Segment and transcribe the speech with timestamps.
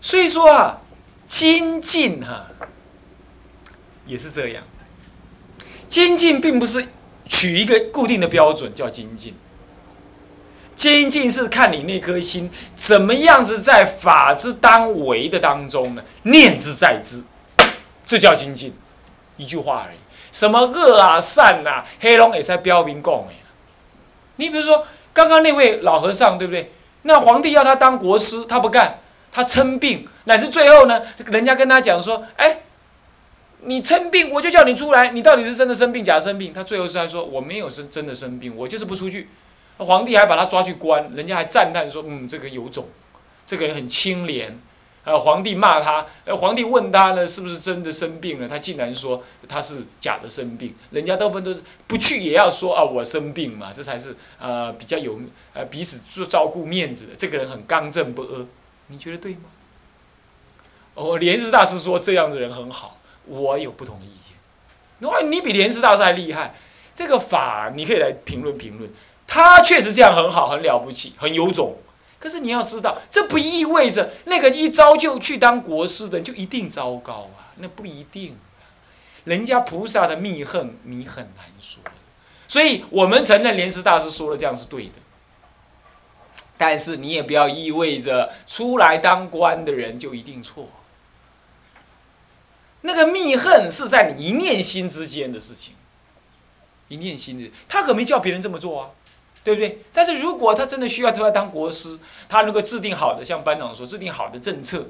[0.00, 0.78] 所以说啊，
[1.26, 2.46] 精进哈，
[4.06, 4.62] 也是这样。
[5.88, 6.86] 精进并不是
[7.26, 9.34] 取一个固定的标准叫精进，
[10.76, 17.22] 精进是看你那颗心怎么样子在法之当为的当中呢，念之在之，
[18.04, 18.74] 这叫精进。
[19.36, 19.98] 一句话而已，
[20.32, 23.34] 什么恶啊善啊，黑龙也在标明讲哎。
[24.36, 26.72] 你比如说刚刚那位老和尚，对不对？
[27.02, 28.98] 那皇帝要他当国师，他不干，
[29.32, 32.62] 他称病，乃至最后呢，人家跟他讲说，哎。
[33.62, 35.10] 你称病，我就叫你出来。
[35.10, 36.50] 你到底是真的生病，假生病？
[36.50, 39.28] 他最后是在说我没有生真的生病，我就是不出去。
[39.76, 42.88] 皇帝还把他抓去关，人家还赞叹说：“嗯，这个有种，
[43.44, 44.58] 这个人很清廉。”
[45.04, 48.48] 呃，皇帝骂他，呃，皇帝问他呢，是不是真的生病了？
[48.48, 50.74] 他竟然说他是假的生病。
[50.90, 55.20] 人家大部分都是不去也要说啊，我生病嘛，这才是呃比较有
[55.52, 57.10] 呃彼此做照顾面子的。
[57.14, 58.46] 这个人很刚正不阿，
[58.90, 59.44] 你觉得对吗？
[60.94, 62.98] 哦，莲师大师说这样的人很好。
[63.26, 64.34] 我有不同的意见，
[64.98, 66.54] 那你比莲师大师还厉害，
[66.92, 68.90] 这个法你可以来评论评论，
[69.26, 71.76] 他确实这样很好，很了不起，很有种。
[72.18, 78.36] 可是你要知道，这不意味着那个一招就去当国师的就一定糟糕啊，那不一定。
[79.24, 81.80] 人家菩萨的密恨你很难说，
[82.48, 84.94] 所以我们承认莲师大师说的这样是对的，
[86.60, 90.68] 但是你也不要意味着出来当官的人就一定错。
[92.82, 95.72] 那个密恨是在你一念心之间的事情，
[96.88, 98.90] 一念心的，他可没叫别人这么做啊，
[99.42, 99.78] 对不对？
[99.94, 104.86] 但是如果他真的需要出来当国师，他如果制定好的，像班长说制定好的政策，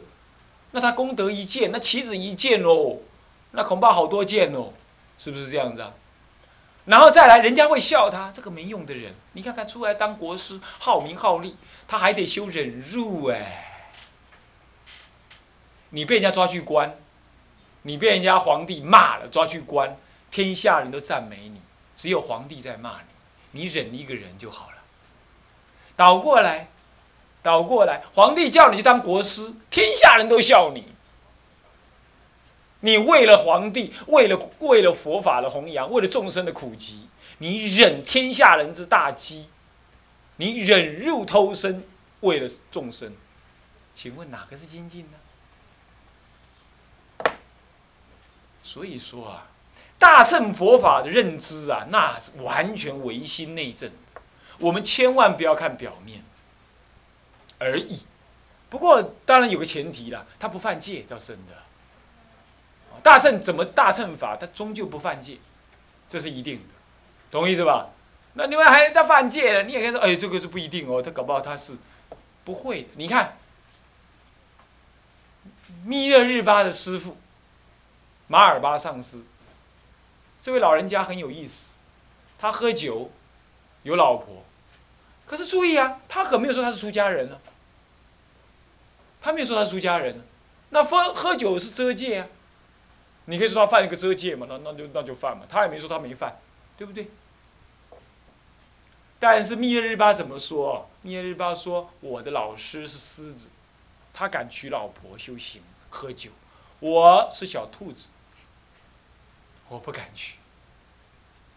[0.73, 2.97] 那他功德一件，那棋子一件哦，
[3.53, 4.73] 那恐怕好多件哦，
[5.21, 5.93] 是不是这样子啊？
[6.87, 13.93] 然后再来，人家会笑他这个没用的人，你看看出来当国师，好名好利，他还得修忍辱哎，
[15.91, 16.97] 你被人家抓去关。
[17.83, 19.97] 你被人家皇帝骂了，抓去关，
[20.31, 21.63] 天下人都赞美你，
[21.97, 22.99] 只有皇帝在骂
[23.53, 24.77] 你，你忍一个人就好了。
[25.97, 26.69] 倒过来，
[27.43, 30.93] 倒过来，皇帝叫你去当国师，天下人都笑你。
[32.81, 37.09] 你为了皇帝，为了为了佛法的弘扬，为了众生的苦集，
[37.39, 39.47] 你忍天下人之大饥，
[40.37, 41.83] 你忍辱偷生，
[42.21, 43.13] 为了众生，
[43.93, 45.19] 请问哪个是精进呢？
[48.63, 49.47] 所以说啊，
[49.99, 53.91] 大乘佛法的认知啊，那是完全唯心内证。
[54.59, 56.23] 我们千万不要看表面
[57.59, 58.03] 而已。
[58.69, 61.57] 不过当然有个前提啦，他不犯戒，叫真的。
[63.03, 65.39] 大乘怎么大乘法，他终究不犯戒，
[66.09, 66.63] 这是一定的，
[67.31, 67.91] 懂意思吧？
[68.35, 71.77] 那另外还他犯戒了，你也可以说，哎，这个是不一定哦，他搞不好他是
[72.45, 72.89] 不会。
[72.95, 73.37] 你看，
[75.85, 77.17] 密勒日巴的师傅。
[78.29, 79.23] 马尔巴上师，
[80.41, 81.79] 这位老人家很有意思，
[82.39, 83.11] 他喝酒，
[83.83, 84.45] 有老婆，
[85.27, 87.39] 可是注意啊，他可没有说他是出家人啊，
[89.21, 90.23] 他没有说他是出家人，
[90.69, 92.29] 那喝喝酒是遮戒啊，
[93.27, 96.37] 你可以说他犯一个遮戒嘛，那那就那就犯嘛，他也没说他没犯，
[96.77, 97.09] 对不对？
[99.19, 100.89] 但是密日巴怎么说？
[101.03, 103.49] 密日巴说我的老师是狮子，
[104.13, 106.31] 他敢娶老婆修行喝酒，
[106.81, 108.07] 我是小兔子。
[109.69, 110.35] 我不敢娶，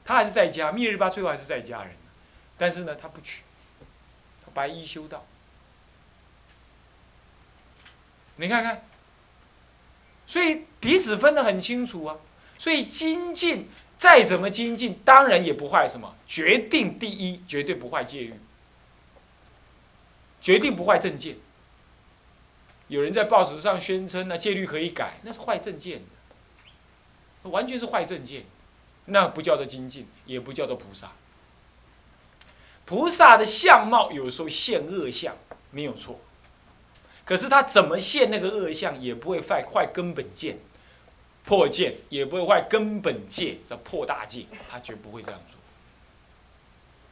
[0.05, 0.71] 他还是在家。
[0.71, 1.95] 密日巴最后还是在家人，
[2.59, 3.41] 但是呢，他不娶，
[4.53, 5.25] 白衣修道。
[8.35, 8.85] 你看看，
[10.33, 12.17] 所以彼此分得很清楚啊。
[12.57, 16.15] 所以精进再怎么精进，当然也不坏什么。
[16.27, 18.33] 决定第一，绝对不坏戒律，
[20.41, 21.35] 决定不坏正见。
[22.87, 26.01] 有人在报纸上宣称呢，戒律可以改，那是坏正见。
[27.43, 28.43] 完全是坏正见，
[29.05, 31.11] 那不叫做精进，也不叫做菩萨。
[32.85, 35.35] 菩萨的相貌有时候现恶相
[35.69, 36.19] 没有错，
[37.25, 40.57] 可是他怎么现那个恶相，也不会坏坏根本见，
[41.45, 45.57] 破戒也不会坏根本戒，叫破大戒，他绝不会这样做。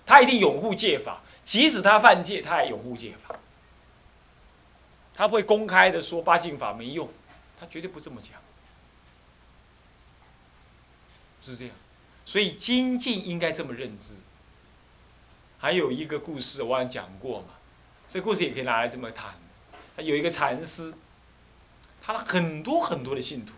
[0.05, 3.35] 他一定拥护戒法，即使他犯戒，他也拥护戒法。
[5.13, 7.07] 他不会公开的说八敬法没用，
[7.59, 8.31] 他绝对不这么讲。
[11.43, 11.75] 是这样，
[12.25, 14.13] 所以精进应该这么认知。
[15.59, 17.47] 还有一个故事，我刚讲过嘛，
[18.09, 19.33] 这故事也可以拿来这么谈。
[20.01, 20.93] 有一个禅师，
[22.01, 23.53] 他很多很多的信徒，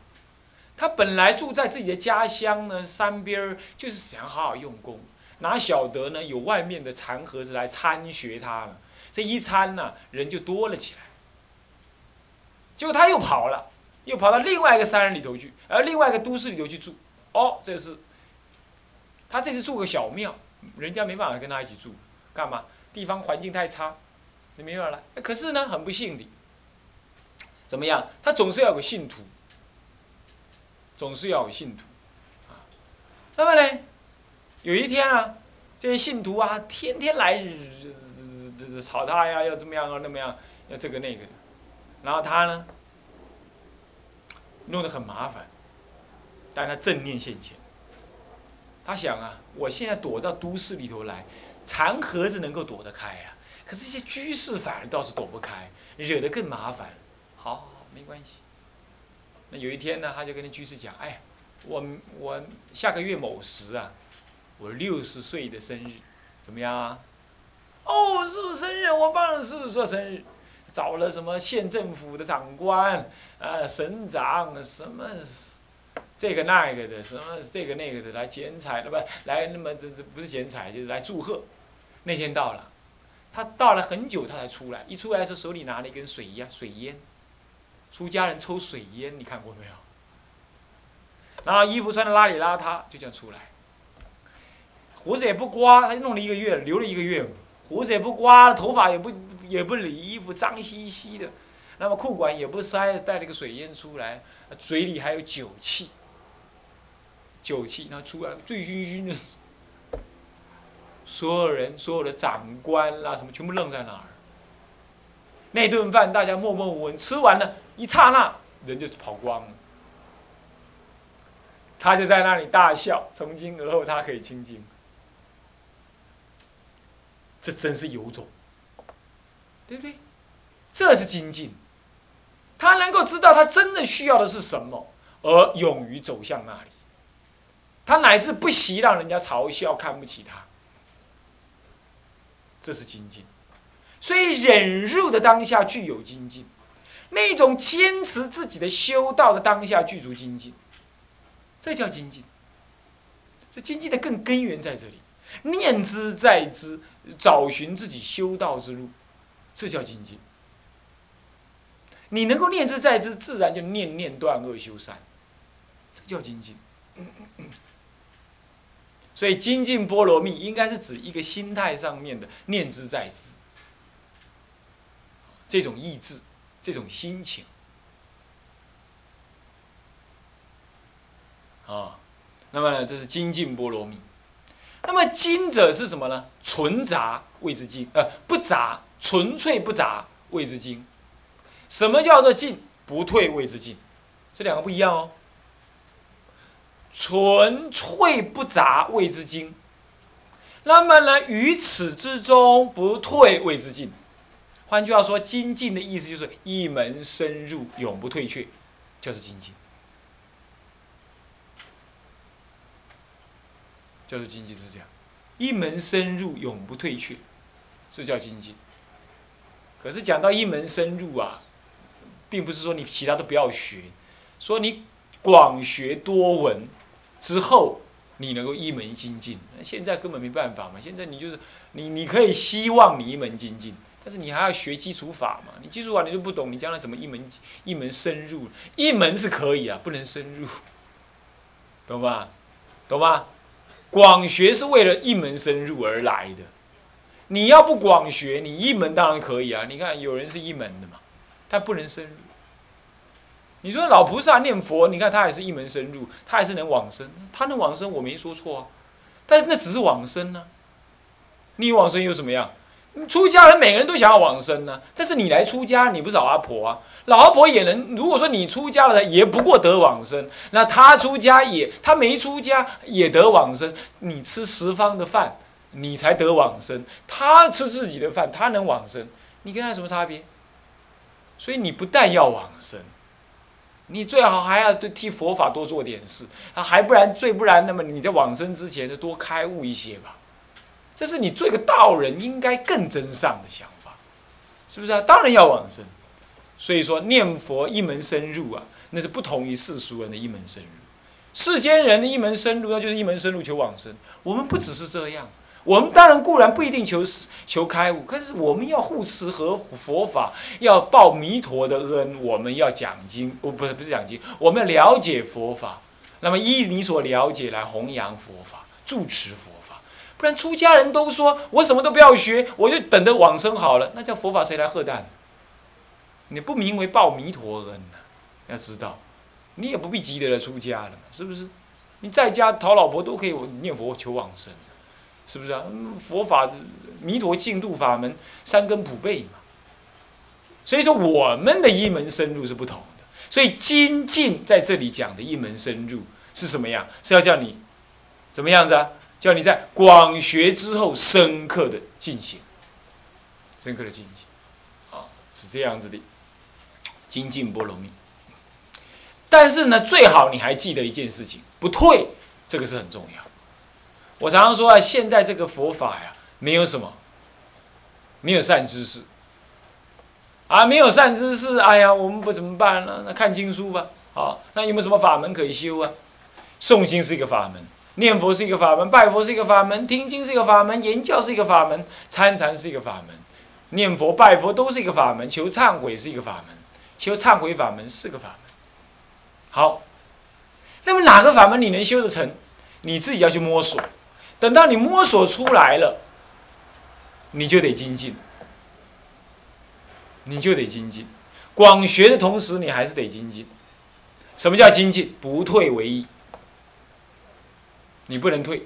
[0.76, 5.00] 他本来住在自己的家乡呢，山边，就是想好好用功，
[5.40, 8.78] 哪晓得呢，有外面的禅和子来参学他了，
[9.12, 11.02] 这一参呢，人就多了起来。
[12.76, 13.72] 结果他又跑了，
[14.06, 16.96] 又跑到另外一个山里头去，而另外一个都市里头去住。
[17.32, 17.98] 哦，这是
[19.30, 20.36] 他这次住个小庙，
[20.78, 21.96] 人家没办法跟他一起住，
[22.34, 22.66] 干嘛？
[22.94, 23.96] 地方环境太差，
[24.56, 25.02] 你明白了？
[25.24, 26.28] 可是呢，很不幸的，
[27.68, 28.08] 怎么样？
[28.22, 29.22] 他总是要有个信徒，
[30.96, 31.84] 总是要有信徒
[32.50, 32.62] 啊。
[33.36, 33.80] 那么呢，
[34.62, 35.36] 有一天啊，
[35.80, 37.44] 这些信徒啊，天天来
[38.82, 40.38] 吵他呀，要怎么样啊，那么样，
[40.70, 41.32] 要这个那个的，
[42.04, 42.66] 然后他呢，
[44.68, 45.48] 弄得很麻烦，
[46.54, 47.58] 但他正念现前，
[48.86, 51.26] 他想啊，我现在躲到都市里头来。
[51.66, 53.32] 残盒子能够躲得开呀，
[53.66, 56.90] 可是这些居士反而倒是躲不开，惹得更麻烦。
[57.38, 58.40] 好，好，好，没关系。
[59.50, 61.22] 那有一天呢，他就跟那居士讲：“哎，
[61.66, 61.84] 我
[62.20, 62.42] 我
[62.74, 63.92] 下个月某时啊，
[64.58, 65.92] 我六十岁的生日，
[66.44, 67.00] 怎么样啊？”
[67.86, 70.24] 哦，师傅生日，我帮师傅做生日，
[70.72, 75.06] 找了什么县政府的长官，呃，省长什么。
[76.18, 77.22] 这个那个的什么
[77.52, 78.96] 这个那个的来剪彩，那不
[79.26, 81.42] 来那么这这不是剪彩就是来祝贺。
[82.06, 82.72] 那天到了，
[83.34, 86.96] 他到了很久他才出来，一出来的时候手里拿了一根水烟水烟，
[87.92, 89.72] 出家人抽水烟你看过没有？
[91.44, 93.40] 然后衣服穿的邋里邋遢就这样出来，
[94.96, 97.28] 胡子也不刮，他就弄了一个月留了一个月，
[97.68, 99.12] 胡子也不刮，头发也不
[99.50, 101.30] 也不理，衣服脏兮兮的，
[101.80, 104.24] 那么裤管也不塞，带了个水烟出来，
[104.58, 105.90] 嘴里还有酒气。
[107.42, 109.16] 酒气，然后出来醉醺醺的，
[111.06, 114.02] 所有人、所有的长官啦，什么全部愣在那儿。
[115.52, 118.34] 那顿饭大家默默无闻，吃完了，一刹那
[118.66, 119.48] 人就跑光了。
[121.80, 124.64] 他就在那里大笑，从今而后他可以清净。
[127.42, 128.26] 这真是有种，
[129.68, 129.96] 对不对？
[130.72, 131.54] 这是精进，
[132.58, 134.88] 他能够知道他真的需要的是什么，
[135.22, 136.70] 而勇于走向那里。
[137.86, 140.46] 他乃至不惜让人家嘲笑、看不起他，
[142.64, 143.24] 这是精进。
[144.00, 146.46] 所以忍辱的当下具有精进，
[147.12, 150.54] 那种坚持自己的修道的当下具足精进，
[151.62, 152.24] 这叫精进。
[153.52, 154.94] 这精进的更根源在这里，
[155.44, 156.80] 念之在之，
[157.20, 158.90] 找寻自己修道之路，
[159.54, 160.18] 这叫精进。
[162.10, 164.98] 你能够念之在之，自然就念念断恶修善，
[165.94, 166.56] 这叫精进。
[169.16, 173.30] 所以精进波罗蜜应该是指一个心态上面的念之在之，
[175.48, 176.20] 这种意志，
[176.62, 177.46] 这种心情，
[181.68, 181.98] 啊，
[182.52, 184.00] 那么呢，这是精进波罗蜜。
[184.86, 186.26] 那么精者是什么呢？
[186.44, 190.86] 纯杂谓之精，呃，不杂，纯粹不杂谓之精。
[191.70, 192.62] 什么叫做进？
[192.86, 193.78] 不退谓之进，
[194.34, 195.12] 这两个不一样哦。
[196.94, 199.54] 纯粹不杂谓之精，
[200.64, 201.28] 那么呢？
[201.28, 203.92] 于此之中不退谓之进。
[204.68, 208.48] 换句话说，精进的意思就是一门深入，永不退却，
[209.02, 209.54] 就是精进。
[214.08, 214.88] 就是精进是这样，
[215.40, 217.16] 一门深入，永不退却，
[217.92, 218.54] 这叫精进。
[219.82, 221.42] 可是讲到一门深入啊，
[222.30, 223.86] 并不是说你其他都不要学，
[224.40, 224.84] 说你
[225.24, 226.68] 广学多闻。
[227.24, 227.80] 之后，
[228.18, 229.40] 你能够一门精进。
[229.58, 230.72] 那现在根本没办法嘛。
[230.84, 231.40] 现在你就是
[231.72, 235.54] 你，你可以希望你一门精进，但是你还要学基础法嘛。
[235.62, 237.26] 你基础法你都不懂，你将来怎么一门
[237.64, 238.50] 一门深入？
[238.76, 240.46] 一门是可以啊，不能深入，
[241.88, 242.28] 懂吧？
[242.90, 243.28] 懂吧？
[243.90, 246.44] 广学是为了一门深入而来的。
[247.30, 249.64] 你要不广学，你一门当然可以啊。
[249.70, 251.00] 你看有人是一门的嘛，
[251.48, 252.12] 但不能深入。
[253.64, 258.66] 你说老菩萨念佛，你看他也是一门深入，他还是能往生，他能往生我没说错啊，
[259.26, 260.44] 但那只是往生呢。
[261.56, 262.52] 你往生又怎么样？
[263.08, 266.80] 出家人每个人都想要往生呢，但是你来出家，你不是老阿婆啊？
[267.06, 273.74] 老阿婆也能，如果说你出家了，也不过得往生，那他出家也，他没出家也得往生。
[274.00, 275.38] 你吃十方的饭，
[275.72, 279.08] 你才得往生，他吃自己的饭，他能往生，
[279.44, 280.24] 你跟他有什么差别？
[281.38, 282.80] 所以你不但要往生。
[283.88, 290.16] 你最好还要对替佛法多做点事，啊，还不然最不然，那么你在往生之前就多开悟一些吧，
[290.96, 293.96] 这是你做一个道人应该更真上的想法，
[294.70, 295.02] 是不是啊？
[295.02, 295.84] 当然要往生，
[296.58, 300.70] 所以说念佛一门深入啊，那是不同于世俗人的一门深入，
[301.34, 303.94] 世间人的一门深入，那就是一门深入求往生。
[304.24, 305.30] 我们不只是这样，
[305.64, 307.04] 我们当然固然不一定求
[307.46, 315.80] 求开悟，可是我们要护持和佛法，要报弥陀的恩，我们要讲经，不不是不是讲经，我们要了解佛法，
[316.20, 319.82] 那么依你所了解来弘扬佛法，住持佛法，
[320.18, 325.06] 不然出家人都说我什么都不要学，我就等着往生好了，那叫佛法谁来喝淡？
[326.28, 327.98] 你不名为报弥陀恩呐，
[328.48, 328.98] 要知道，
[329.56, 331.48] 你也不必急着来出家了嘛，是不是？
[332.02, 334.52] 你在家讨老婆都可以念佛求往生。
[335.28, 335.64] 是不是啊？
[336.08, 336.52] 佛法
[337.02, 338.16] 弥陀净土法门
[338.46, 339.40] 三根普被嘛，
[340.64, 343.04] 所以说我们的一门深入是不同的。
[343.30, 346.04] 所以精进在这里讲的一门深入
[346.36, 346.88] 是什么样？
[347.02, 347.58] 是要叫你
[348.32, 348.90] 怎么样子啊？
[349.20, 352.40] 叫你在广学之后深刻的进行，
[353.64, 355.98] 深刻的进行，啊，是这样子的
[357.08, 357.90] 精进波罗蜜。
[359.30, 362.08] 但是呢，最好你还记得一件事情，不退，
[362.48, 363.24] 这个是很重要。
[364.24, 366.94] 我常常说啊，现在这个佛法呀，没有什么，
[368.22, 369.02] 没有善知识，
[370.48, 373.04] 啊，没有善知识，哎呀，我们不怎么办呢？
[373.06, 375.92] 那看经书吧，好，那有没有什么法门可以修啊？
[376.62, 377.62] 诵经是一个法门，
[377.96, 383.18] 念佛是一个法门，拜佛是一个法门，听经是一个法门，言教是一个法门，参禅是一个法门，
[383.72, 386.56] 念佛拜佛都是一个法门，求忏悔是一个法门，
[386.98, 388.38] 修忏悔法门是个法门。
[389.50, 389.82] 好，
[390.86, 392.32] 那么哪个法门你能修得成？
[392.84, 393.82] 你自己要去摸索。
[394.44, 396.02] 等到你摸索出来了，
[397.32, 398.14] 你就得精进，
[400.26, 401.08] 你就得精进。
[401.54, 403.48] 广学的同时，你还是得精进。
[404.36, 405.16] 什么叫精进？
[405.22, 406.06] 不退为一，
[408.08, 408.64] 你不能退。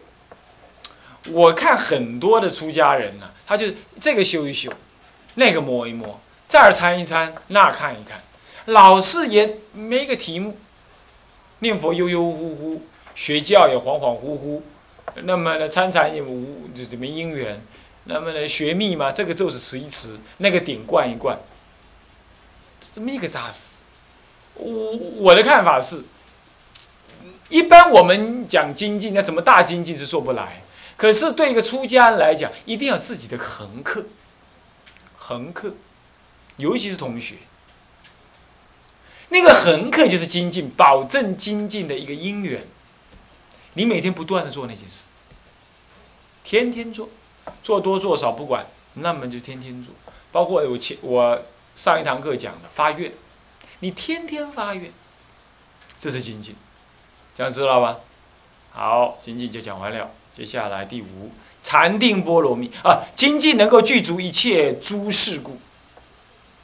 [1.28, 3.68] 我看很多的出家人呢，他就
[4.00, 4.74] 这个修一修，
[5.36, 8.20] 那个摸一摸，这儿参一参，那儿看一看，
[8.66, 10.58] 老是也没个题目，
[11.60, 12.82] 念佛悠悠忽忽，
[13.14, 14.64] 学教也恍恍惚惚。
[15.16, 17.60] 那么呢，参禅也无怎么因缘，
[18.04, 21.38] 那么呢，学密嘛，这个咒是持一持，那个顶灌一灌，
[22.94, 23.78] 这么一个扎实。
[24.54, 26.04] 我我的看法是，
[27.50, 30.62] 一般我们讲精进，那怎么大精进是做不来。
[30.98, 34.06] 可是对一个出家人来讲，一定要自己的恒刻，
[35.16, 35.74] 恒刻，
[36.58, 37.36] 尤其是同学，
[39.30, 42.64] 那个恒刻就是精进，保证精进的一个因缘。
[43.78, 45.02] 你每天不断的做那件事，
[46.44, 47.08] 天天做，
[47.62, 48.66] 做多做少不管，
[48.96, 49.94] 那么就天天做。
[50.32, 51.40] 包括我前我
[51.76, 53.14] 上一堂课讲的发愿，
[53.82, 54.92] 你天天发愿，
[56.00, 56.56] 这是精进，
[57.36, 58.00] 这样知道吧？
[58.72, 60.10] 好，精进就讲完了。
[60.36, 61.30] 接下来第五，
[61.62, 65.60] 禅定波罗蜜啊，精进能够具足一切诸事故。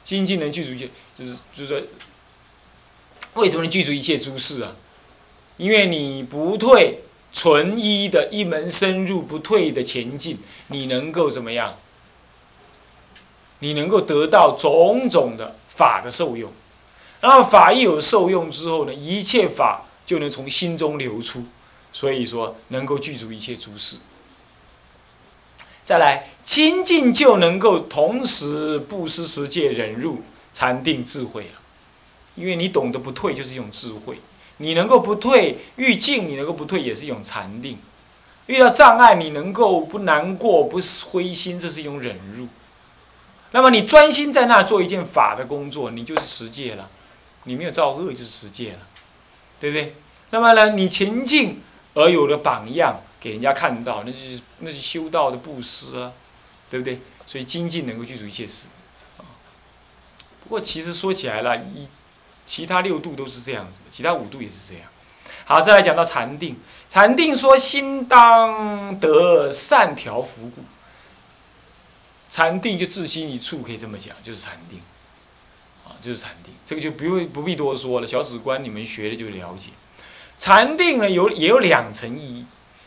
[0.02, 1.80] 精进能具足一切，就是就是说，
[3.34, 4.74] 为什么能具足一切诸事啊？
[5.56, 7.00] 因为你不退，
[7.32, 11.76] 纯一的一门深入不退的前进，你能够怎么样？
[13.60, 16.52] 你能够得到种种的法的受用，
[17.20, 21.44] 然后法一有受用之后呢，一切法就能从心中流出，
[21.92, 23.96] 所以说能够具足一切诸事。
[25.84, 31.60] 再来清净就能够同时不失持戒忍辱禅定智慧了，
[32.34, 34.18] 因为你懂得不退就是一种智慧。
[34.58, 37.76] 你能够不退，遇境你能够不退，也是一种禅定；
[38.46, 42.46] 遇到障碍，你能够不难过、不灰心，这是一种忍辱。
[43.50, 46.88] 那么你专心在那做一件法的工作，你就是持戒了。
[47.44, 48.78] 你没有造恶，就是持戒了，
[49.60, 49.94] 对不对？
[50.30, 51.60] 那么呢，你前进
[51.94, 56.12] 而有了榜样，给人家看到，那就是那是修道的布施啊，
[56.70, 57.00] 对不对？
[57.26, 58.66] 所以精进能够具足一切事。
[60.42, 61.88] 不过其实说起来了，一。
[62.46, 64.84] 其他六度都是这样子，其他五度也是这样。
[65.46, 66.56] 好，再来讲到禅定。
[66.88, 70.62] 禅定说心当得善调伏故，
[72.30, 74.80] 禅定就自心一处，可以这么讲，就是禅定。
[75.84, 79.70] 啊，就是禅定，这个就不用不必多说了，小史官你们学的就了解。
[80.38, 82.46] 禅定呢有也有两层意义，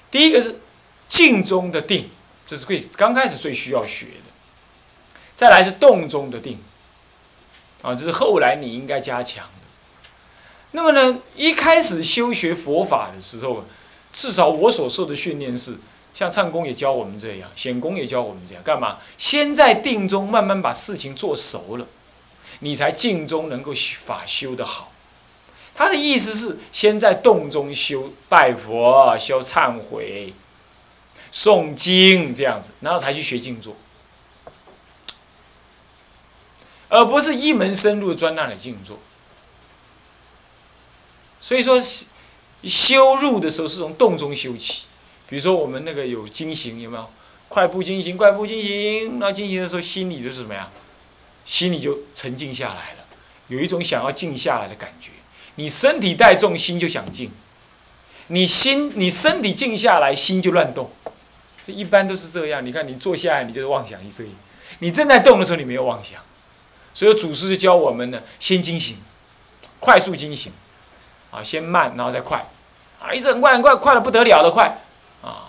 [0.10, 0.60] 第一个是
[1.08, 2.10] 静中的定，
[2.46, 4.32] 这是最刚开始最需要学的。
[5.36, 6.58] 再来是动中的定。
[7.88, 9.62] 啊，这是后来你应该加强的。
[10.72, 13.64] 那么呢，一开始修学佛法的时候，
[14.12, 15.78] 至少我所受的训练是，
[16.14, 18.98] 像唱功也教我们这样，显功也教我们这样，干嘛？
[19.18, 21.88] 先在定中慢慢把事情做熟了，
[22.60, 23.72] 你才静中能够
[24.04, 24.92] 法修得好。
[25.74, 30.34] 他的意思是，先在动中修拜佛、修忏悔、
[31.32, 33.74] 诵经这样子，然后才去学静坐。
[36.90, 39.00] 而不是一门深入专那里静坐，
[41.42, 41.82] 所以说
[42.64, 44.86] 修入的时候是从动中修起。
[45.30, 47.10] 比如说我们那个有经行有没有？
[47.50, 49.20] 快步经行，快步经行。
[49.20, 50.70] 那进行的时候，心里就是什么呀？
[51.46, 53.06] 心里就沉静下来了，
[53.48, 55.12] 有一种想要静下来的感觉。
[55.56, 57.32] 你身体带重，心就想静。
[58.28, 60.92] 你心，你身体静下来，心就乱动。
[61.66, 62.66] 这一般都是这样。
[62.66, 64.26] 你看，你坐下来，你就是妄想一堆；
[64.80, 66.22] 你正在动的时候，你没有妄想。
[66.98, 68.98] 所以祖师就教我们呢，先惊醒，
[69.80, 70.52] 快速惊醒，
[71.30, 72.44] 啊，先慢，然后再快，
[73.00, 74.76] 啊，一直很快很快，快的不得了的快，
[75.22, 75.46] 啊，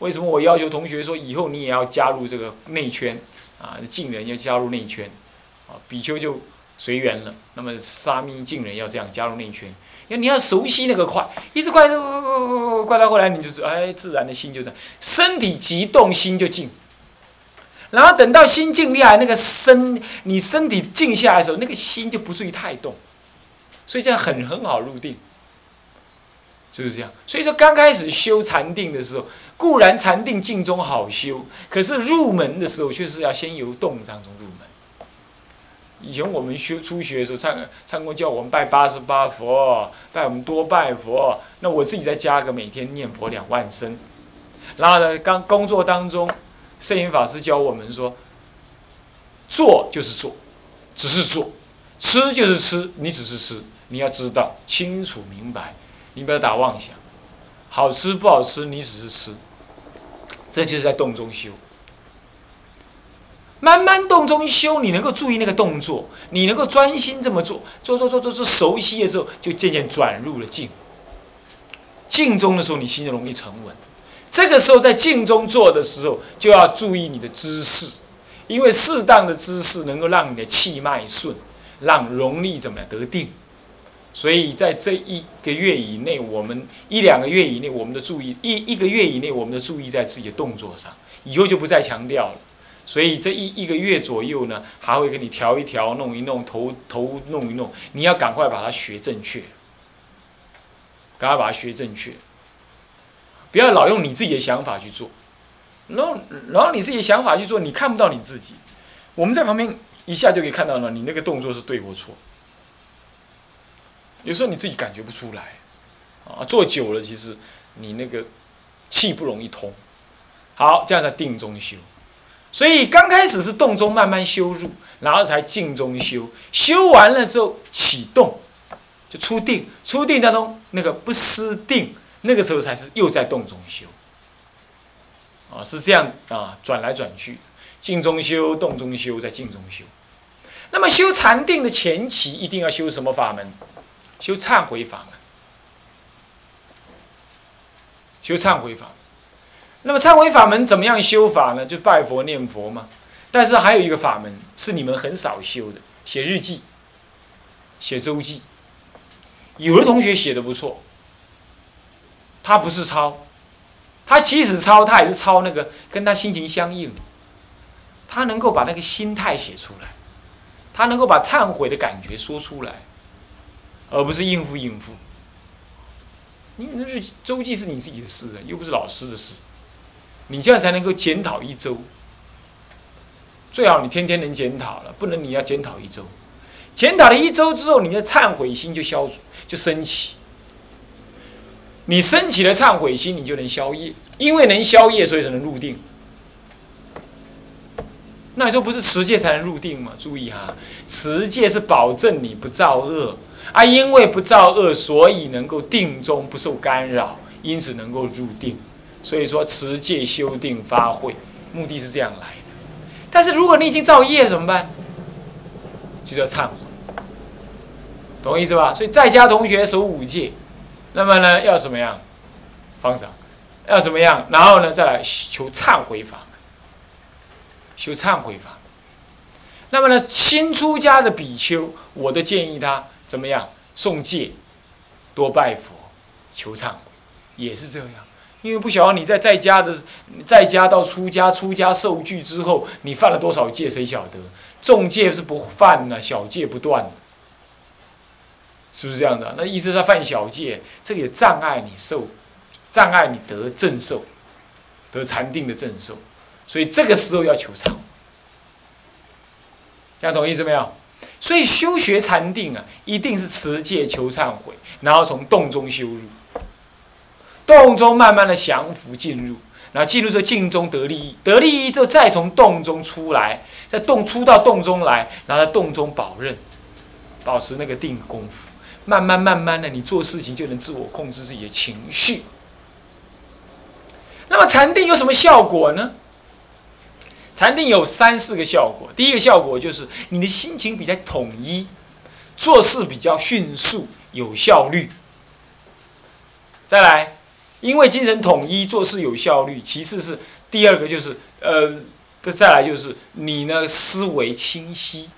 [0.00, 3.18] 为什么我要求同学说以后你也要加入这个内圈，
[3.58, 5.10] 啊，敬人要加入内圈，
[5.66, 6.38] 啊，比丘就
[6.76, 9.66] 随缘了，那么沙弥敬人要这样加入内圈，
[10.08, 16.68] 因为你要熟悉那个快，一直快，快快，快，快到后来你就是哎，自然的心就在，身体急动，心就静。
[17.90, 22.94] 然后等到心静下来，那个身你身体静下来的时候，那个心就不至于太动，
[23.84, 25.16] 所以这样很很好入定，
[26.72, 27.10] 是不是这样？
[27.26, 34.58] 所以说刚开始修禅定的时候，固然禅定静中好修，可是入门的时候却是要先由动当中入门。
[36.00, 43.98] 以前我们修初学的时候，唱唱公叫我们拜八十八佛，拜我们多拜佛，那我自己再加个每天念佛两万声，
[44.76, 46.30] 然后呢，刚工作当中。
[46.80, 48.16] 圣严法师教我们说
[49.48, 50.34] ：“做就是做，
[50.96, 51.44] 只是做；
[51.98, 53.62] 吃就是吃，你只是吃。
[53.88, 55.74] 你要知道清楚明白，
[56.14, 56.94] 你不要打妄想。
[57.68, 59.34] 好吃不好吃，你只是吃。
[60.50, 61.50] 这就是在动中修。
[63.60, 70.70] 慢慢动中修，你能够注意那个动作，你能够专心这么做，做做做做做，熟悉了之后，就渐渐转入了静。
[72.08, 73.76] 静中的时候，你心就容易沉稳。”
[74.30, 77.90] 这个时候在静中做的时候，就要注意你的姿势，
[78.46, 81.34] 因为适当的姿势能够让你的气脉顺，
[81.80, 83.28] 让容易怎么样得定。
[84.12, 90.92] 所以在这一个月以内，我们一两个月以内，我们的注意一一个月以内，我们的注意在自己的动作上，
[91.24, 92.34] 以后就不再强调了。
[92.86, 99.42] 所以这一一个月左右呢，还会给你调一调、弄一弄、头头弄一弄，你要赶快把它学正确，
[101.18, 102.12] 赶快把它学正确。
[103.52, 105.10] 不要老用你自己的想法去做，
[105.88, 106.18] 然后
[106.52, 108.54] 然后你自己的想法去做，你看不到你自己。
[109.14, 112.14] 我们在旁边一下就可以看到了，你那个动作是对或错。
[114.22, 115.54] 有时候你自己感觉不出来，
[116.24, 117.36] 啊，做久了其实
[117.74, 118.24] 你那个
[118.88, 119.72] 气不容易通。
[120.54, 121.76] 好，这样在定中修。
[122.52, 126.28] 所以刚开始是动中慢慢修入，然后才静中修。
[126.52, 128.38] 修完了之后启动，
[129.08, 129.66] 就出定。
[129.84, 131.94] 出定当中那个不失定。
[132.22, 133.86] 那个时候才是又在动中修，
[135.50, 137.38] 啊，是这样啊，转来转去，
[137.80, 139.84] 静中修，动中修，在静中修。
[140.70, 143.50] 那么修禅定的前期一定要修什么法门？
[144.20, 145.18] 修忏悔法门。
[148.22, 148.94] 修忏悔法门。
[149.82, 151.64] 那么忏悔法门怎么样修法呢？
[151.64, 152.86] 就拜佛念佛嘛。
[153.32, 156.60] 但是还有一个法门是你们很少修的，写日记，
[157.80, 158.42] 写周记。
[159.56, 160.82] 有的同学写的不错。
[162.50, 163.16] 他不是抄，
[164.04, 166.90] 他即使抄，他也是抄那个跟他心情相应。
[168.08, 169.86] 他能够把那个心态写出来，
[170.74, 172.72] 他能够把忏悔的感觉说出来，
[173.88, 174.94] 而不是应付应付。
[176.56, 179.34] 你那日周记是你自己的事啊，又不是老师的事。
[180.26, 181.78] 你这样才能够检讨一周。
[183.52, 186.04] 最好你天天能检讨了，不能你要检讨一周。
[186.74, 189.08] 检讨了一周之后，你的忏悔心就消
[189.46, 190.16] 就升起。
[191.90, 195.76] 你升起了忏悔心，你就能消业，因为能消业，所以才能入定。
[198.36, 199.90] 那你说不是持戒才能入定吗？
[199.98, 200.54] 注意哈，
[200.86, 203.16] 持戒是保证你不造恶，
[203.50, 208.56] 啊，因为不造恶，所以能够定中不受干扰，因此能够入定。
[209.02, 211.16] 所以说持戒修定发慧，
[211.52, 212.52] 目的是这样来的。
[213.10, 214.70] 但是如果你已经造业怎么办？
[216.06, 216.52] 就叫忏悔，
[218.22, 218.72] 懂我意思吧？
[218.72, 220.30] 所以在家同学守五戒。
[220.92, 222.00] 那么呢，要怎么样？
[222.82, 223.10] 方丈，
[223.68, 224.26] 要怎么样？
[224.30, 226.26] 然后呢，再来求忏悔法，
[227.76, 228.58] 修忏悔法。
[229.70, 233.48] 那么呢，新出家的比丘，我都建议他怎么样？
[233.76, 234.32] 诵戒，
[235.14, 235.70] 多拜佛，
[236.34, 236.78] 求忏悔，
[237.36, 237.88] 也是这样。
[238.42, 239.74] 因为不晓得你在在家的，
[240.24, 244.18] 在家到出家，出家受具之后，你犯了多少戒，谁晓得？
[244.62, 246.90] 重戒是不犯呢，小戒不断。
[248.72, 249.34] 是不是这样的？
[249.36, 252.06] 那意思他犯小戒，这个也障碍你受，
[252.70, 254.04] 障碍你得正受，
[254.92, 255.96] 得禅定的正受，
[256.46, 257.72] 所以这个时候要求忏。
[260.00, 260.72] 这样懂意思没有？
[261.20, 266.00] 所以修学禅定啊，一定是持戒求忏悔，然后从洞中修入，
[267.46, 269.36] 洞中慢慢的降伏进入，
[269.72, 276.34] 然后进入这静中得利益，得利益之后再从洞中出来，在洞出到洞中来，然后在洞中保任，
[277.22, 278.48] 保持那个定功夫，
[278.84, 282.22] 慢慢慢慢的，你做事情就能自我控制自己的情绪。
[284.28, 285.92] 那么禅定有什么效果呢？
[287.36, 291.66] 禅定有三四个效果，第一个效果就是你的心情比较统一，
[292.36, 294.90] 做事比较迅速有效率。
[296.66, 297.14] 再来，
[297.60, 299.60] 因为精神统一，做事有效率。
[299.62, 300.18] 其次是
[300.50, 301.80] 第二个就是呃，
[302.22, 305.08] 再再来就是你呢思维清晰，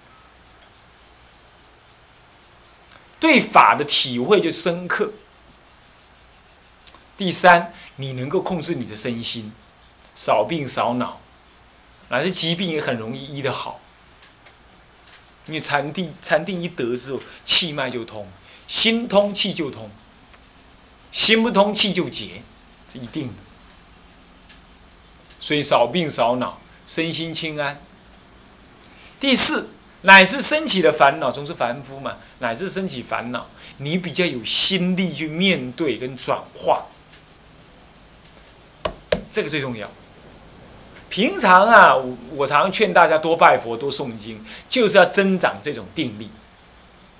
[3.22, 5.12] 对法的体会就深刻。
[7.16, 9.52] 第三，你能够控制你的身心，
[10.16, 11.20] 少病少恼。
[12.08, 13.80] 哪些疾病也很容易医得好，
[15.46, 18.26] 因为禅定禅定一得之后，气脉就通，
[18.66, 19.88] 心通气就通，
[21.12, 22.42] 心不通气就结，
[22.92, 23.35] 是一定的。
[25.38, 27.80] 所以少病少恼，身心清安。
[29.20, 29.68] 第四，
[30.02, 33.46] 乃至升起的烦恼，总是凡夫嘛，乃至升起烦恼，
[33.78, 36.86] 你比较有心力去面对跟转化，
[39.32, 39.88] 这个最重要。
[41.08, 46.30] 平常啊，我我常劝大家多拜佛、多诵经，就是要增长这种定力。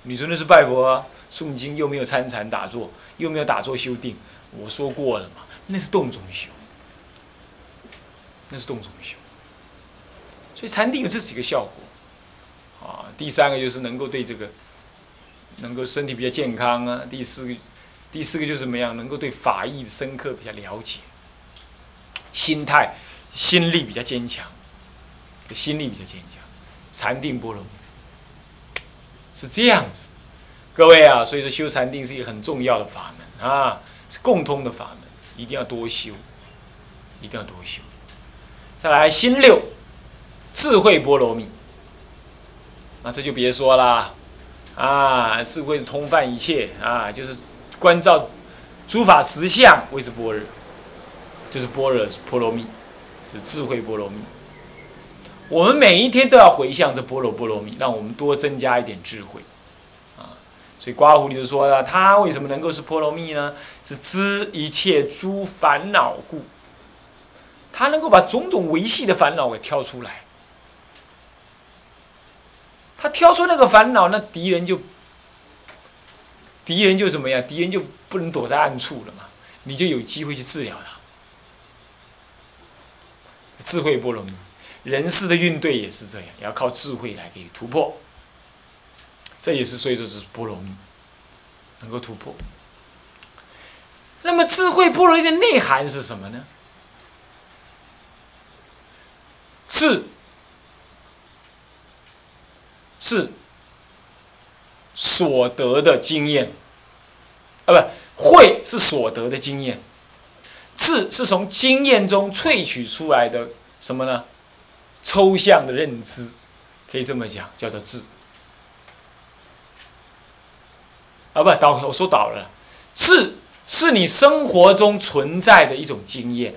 [0.03, 4.15] 你说那是拜佛啊、诵经，又没有参禅打坐，又没有打坐修定。
[4.59, 6.49] 我说过了嘛，那是动中修，
[8.49, 9.15] 那是动中修。
[10.55, 11.73] 所以禅定有这几个效果
[12.83, 13.05] 啊。
[13.17, 14.49] 第三个就是能够对这个，
[15.57, 17.01] 能够身体比较健康啊。
[17.09, 17.55] 第四个，
[18.11, 20.99] 第四个就是怎么样，能够对法义深刻比较了解，
[22.33, 22.95] 心态。
[23.35, 24.45] 心力比较坚强，
[25.55, 26.39] 心力比较坚强，
[26.93, 27.69] 禅定波罗蜜
[29.33, 30.01] 是这样子。
[30.71, 36.11] 各位啊，所以说修禅定是一个很重要的法门啊，是共通的法门，一定要多修，
[37.23, 37.81] 一定要多修。
[38.79, 39.59] 再来心六，
[40.53, 41.47] 智慧波罗蜜，
[43.03, 44.11] 那这就别说了
[44.75, 47.37] 啊，智慧通泛一切啊，就是
[47.77, 48.27] 关照
[48.87, 50.41] 诸法实相谓之般若，
[51.51, 52.63] 就是般若波罗蜜
[53.33, 53.39] 就。
[53.45, 54.15] 智慧波罗蜜，
[55.49, 59.41] 我们每一天都要回向这般若波罗蜜，让我们多增加一点智慧，
[60.17, 60.31] 啊，
[60.79, 63.53] 所以刮胡里就说了，他为什么能够是波罗蜜呢？
[63.83, 66.41] 是知一切诸烦恼故，
[67.73, 70.21] 他能够把种种维系的烦恼给挑出来，
[73.03, 74.79] 他挑出那个烦恼，那敌人就
[76.63, 77.45] 敌人就怎么样？
[77.45, 79.25] 敌人就不能躲在暗处了嘛，
[79.63, 80.93] 你就有机会去治疗他。
[83.61, 84.31] 智慧波罗蜜，
[84.83, 87.93] 人事的运对也是这样，要靠智慧来给突破。
[89.41, 90.73] 这也是所以说是波罗蜜，
[91.81, 92.33] 能够突破。
[94.21, 96.45] 那么智慧波罗蜜的内涵是什么呢？
[99.67, 100.05] 智
[103.03, 103.29] 是
[104.95, 106.53] 所得的经验，
[107.65, 107.75] 啊，
[108.15, 109.77] 不，慧是所得的经验。
[110.77, 113.49] 智是从经验中萃取出来的
[113.81, 114.23] 什么呢？
[115.03, 116.29] 抽象的认知，
[116.89, 118.03] 可以这么讲，叫做智。
[121.33, 122.49] 啊，不倒，我说倒了。
[122.95, 123.35] 智
[123.67, 126.55] 是你生活中存在的一种经验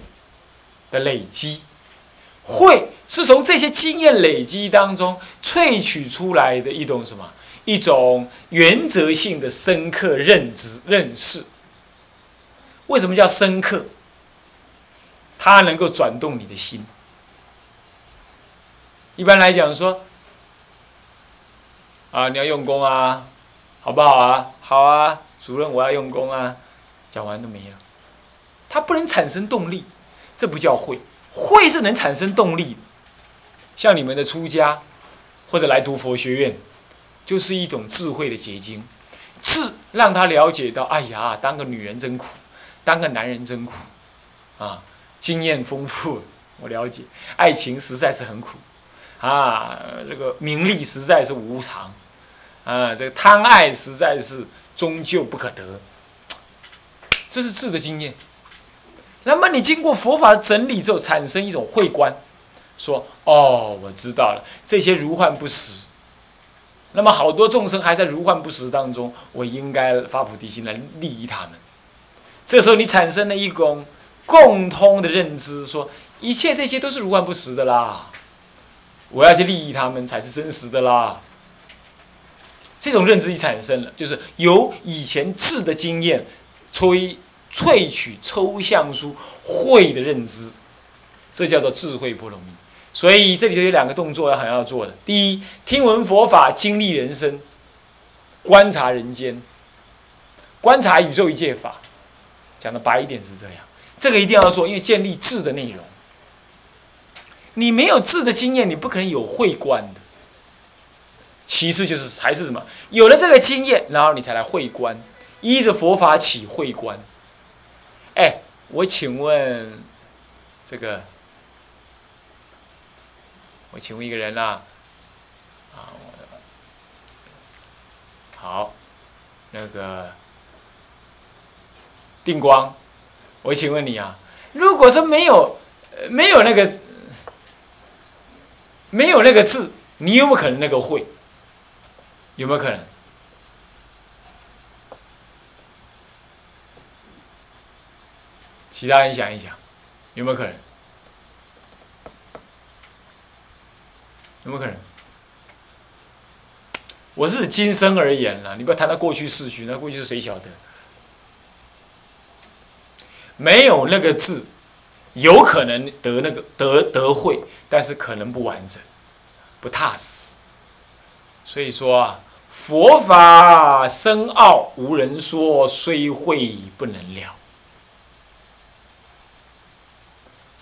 [0.93, 1.63] 的累积，
[2.47, 7.31] 慧是从这些经验累积当中萃取出来的一种什么？
[7.65, 11.45] 一种原则性的深刻认知认识。
[12.87, 13.85] 为什么叫深刻？
[15.39, 16.87] 它能够转动你的心。
[19.17, 20.01] 一般来讲说，
[22.13, 23.27] 啊，你要用功啊，
[23.81, 24.47] 好不好啊？
[24.61, 26.55] 好啊，主任，我要用功啊。
[27.11, 27.79] 讲完都没了，
[28.69, 29.85] 它不能产生动力，
[30.37, 31.01] 这不叫会。
[31.37, 32.77] 会是能产生动力。
[33.77, 34.81] 像你们的出家，
[35.51, 36.57] 或者来读佛学院，
[37.25, 38.83] 就是一种智慧的结晶。
[39.43, 42.27] 智让他了解到，哎呀，当个女人真苦，
[42.83, 43.73] 当个男人真苦，
[44.59, 44.83] 啊。
[45.19, 46.23] 经验丰富，
[46.61, 47.03] 我了解，
[47.37, 48.59] 爱情实在是很苦，
[49.19, 51.93] 啊，这个名利实在是无常，
[52.65, 54.45] 啊，这个贪爱实在是
[54.77, 55.81] 终究不可得，
[57.31, 58.13] 这是智的经验。
[59.27, 62.11] 那么你经过佛法整理之后，产生一种慧观，
[62.79, 65.73] 说：哦，我知道了，这些如幻不实。
[66.93, 71.51] 那么好多众生还在如幻不实当中，我应该发菩提心来利益他们。
[72.47, 73.85] 这时候你产生了一种。
[74.29, 75.89] 共通的认知说，
[76.21, 78.07] 一切这些都是如幻不实的啦，
[79.11, 81.21] 我要去利益他们才是真实的啦。
[82.77, 86.27] 这种认知一产生了，就是由以前智的经验，
[86.75, 87.15] 萃
[87.57, 90.51] 萃取抽象出慧的认知，
[91.33, 92.53] 这叫做智慧波罗蜜。
[92.93, 97.41] 所以这里头有两个动作要很要做的：第一，听闻佛法，经历人生，
[98.43, 99.41] 观察人间，
[100.61, 101.77] 观察宇宙一切法。
[102.61, 103.65] 讲的白一点是这样，
[103.97, 105.83] 这个一定要做，因为建立智的内容。
[107.55, 110.01] 你没有智的经验，你不可能有慧观的。
[111.47, 112.63] 其次就是还是什么？
[112.91, 114.99] 有了这个经验，然后你才来会观，
[115.41, 116.99] 依着佛法起会观。
[118.69, 119.73] 我请问
[120.69, 121.03] 这个，
[123.71, 124.61] 我请问一个人啦，
[125.75, 125.87] 啊，
[128.37, 128.75] 好，
[129.53, 130.13] 那个
[132.25, 132.75] 定光，
[133.43, 134.17] 我请问你啊，
[134.53, 135.57] 如果说没有，
[136.11, 136.81] 没有那个，
[138.91, 141.07] 没有那个字，你有没有可能那个会？
[142.35, 142.81] 有没有可能？
[148.79, 149.51] 其他人想一想，
[150.13, 150.53] 有没有可能？
[154.45, 154.77] 有没有可能？
[157.15, 160.51] 我是今生而言了，你不要谈到过去世去，那过去是谁晓得？
[163.39, 164.45] 没有那个字，
[165.15, 168.79] 有可能得那个得得会，但是可能不完整，
[169.63, 170.33] 不踏实。
[171.47, 172.21] 所以说啊。
[172.51, 177.35] 佛法深奥，无人说，虽会不能了。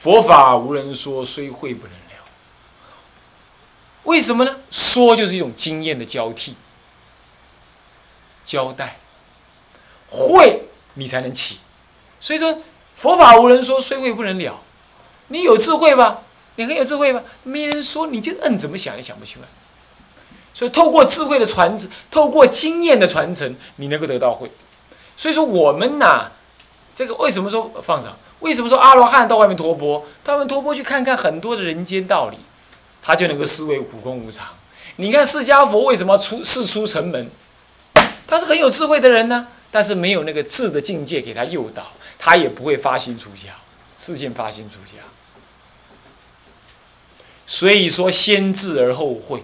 [0.05, 2.25] 佛法无人说，虽会不能了。
[4.03, 4.57] 为什么呢？
[4.71, 6.57] 说就是一种经验的交替、
[8.45, 8.99] 交代，
[10.11, 11.61] 会你才能起。
[12.21, 12.59] 所以说，
[12.95, 14.61] 佛法无人说，虽会不能了。
[15.29, 16.19] 你有智慧吧？
[16.57, 17.23] 你很有智慧吧？
[17.45, 19.47] 没人说，你就摁怎么想也想不出来。
[20.53, 24.51] 所以，透过智慧的传承，透过经验的传承，你能够得到会。
[25.17, 26.31] 所以说，我们呐，
[26.95, 28.17] 这个为什么说放上？
[28.41, 30.07] 为什么说阿罗汉到外面托钵？
[30.23, 32.37] 到外面托钵去看看很多的人间道理，
[33.03, 34.47] 他就能够思维苦空无常。
[34.97, 37.29] 你看释迦佛为什么出世出城门？
[38.27, 43.51] 他是很有智慧的人呢，但是没有那个智的境界给他诱导，他也不会发心出家，
[43.99, 45.03] 事先发心出家。
[47.47, 49.43] 所以说，先智而后慧。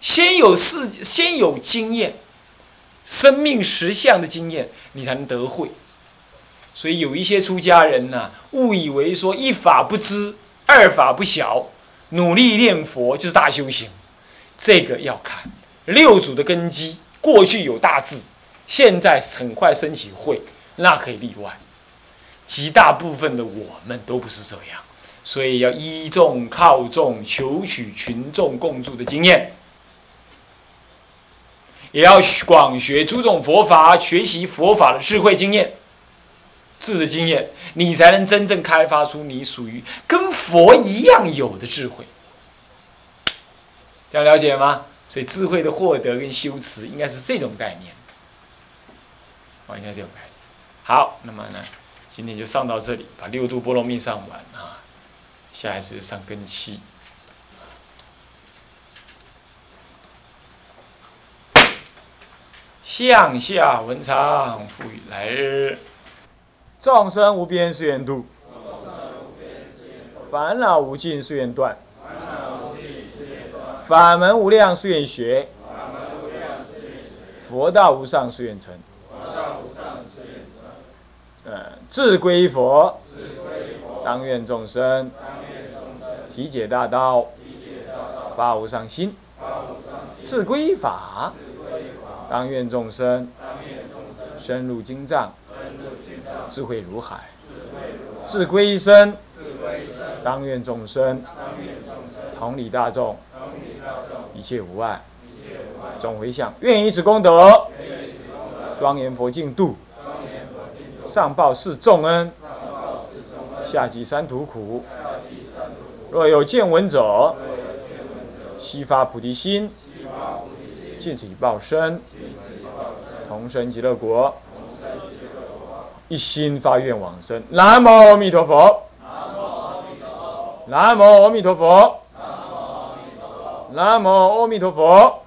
[0.00, 2.14] 先有事，先有经验，
[3.04, 5.70] 生命实相的经验，你才能得慧。
[6.74, 10.34] 所以有一些出家人呢，误以为说一法不知，
[10.66, 11.66] 二法不晓，
[12.10, 13.90] 努力念佛就是大修行。
[14.58, 15.50] 这个要看
[15.86, 18.20] 六祖的根基，过去有大智，
[18.66, 20.40] 现在很快升起慧，
[20.76, 21.58] 那可以例外。
[22.46, 24.80] 极大部分的我们都不是这样，
[25.24, 29.52] 所以要依众靠众，求取群众共助的经验。
[31.92, 35.72] 也要广学诸种佛法，学习佛法的智慧经验、
[36.82, 42.04] 智的经验，你才能真正开发出你属于跟佛一样有的智慧。
[44.10, 44.84] 这样了解吗？
[45.08, 47.94] 所以智慧的获得跟修持应该是这种概念。
[49.68, 50.32] 哦，应该这种概念。
[50.82, 51.60] 好，那么呢，
[52.08, 54.82] 今天就上到这里，把六度波罗蜜上完啊，
[55.52, 56.80] 下一次上根七。
[62.84, 65.78] 向下文长，复以来日。
[66.82, 68.26] 众生无边誓愿度，
[70.28, 71.76] 烦恼无尽誓愿断，
[73.84, 75.46] 法门无量誓愿学，
[77.48, 78.74] 佛道无上誓愿成。
[81.44, 82.98] 呃，志归佛，
[84.04, 85.08] 当愿众生
[86.28, 87.28] 体解大道，
[88.36, 89.14] 发无上心，
[90.24, 91.32] 志归法。
[92.28, 93.30] 当愿众生
[94.36, 95.32] 深入经藏，
[96.48, 97.16] 智慧如海；
[98.26, 99.16] 智归一生，
[100.22, 101.22] 当愿众生
[102.38, 103.16] 同理大众，
[104.34, 105.02] 一切无碍。
[106.00, 107.68] 总回向，愿以此功德
[108.78, 109.76] 庄严佛净土，
[111.06, 112.30] 上报四重恩，
[113.62, 114.84] 下济三途苦。
[116.10, 117.34] 若有见闻者，
[118.58, 119.70] 悉发菩提心。
[120.98, 122.00] 尽此一报身，
[123.26, 124.36] 同生极乐国，
[126.12, 127.42] 一心发愿往生。
[127.48, 128.82] 南无阿弥陀佛。
[129.00, 130.44] 南无阿弥陀佛。
[130.66, 132.00] 南无阿弥陀佛。
[133.72, 134.08] 南无
[134.42, 135.21] 阿弥陀佛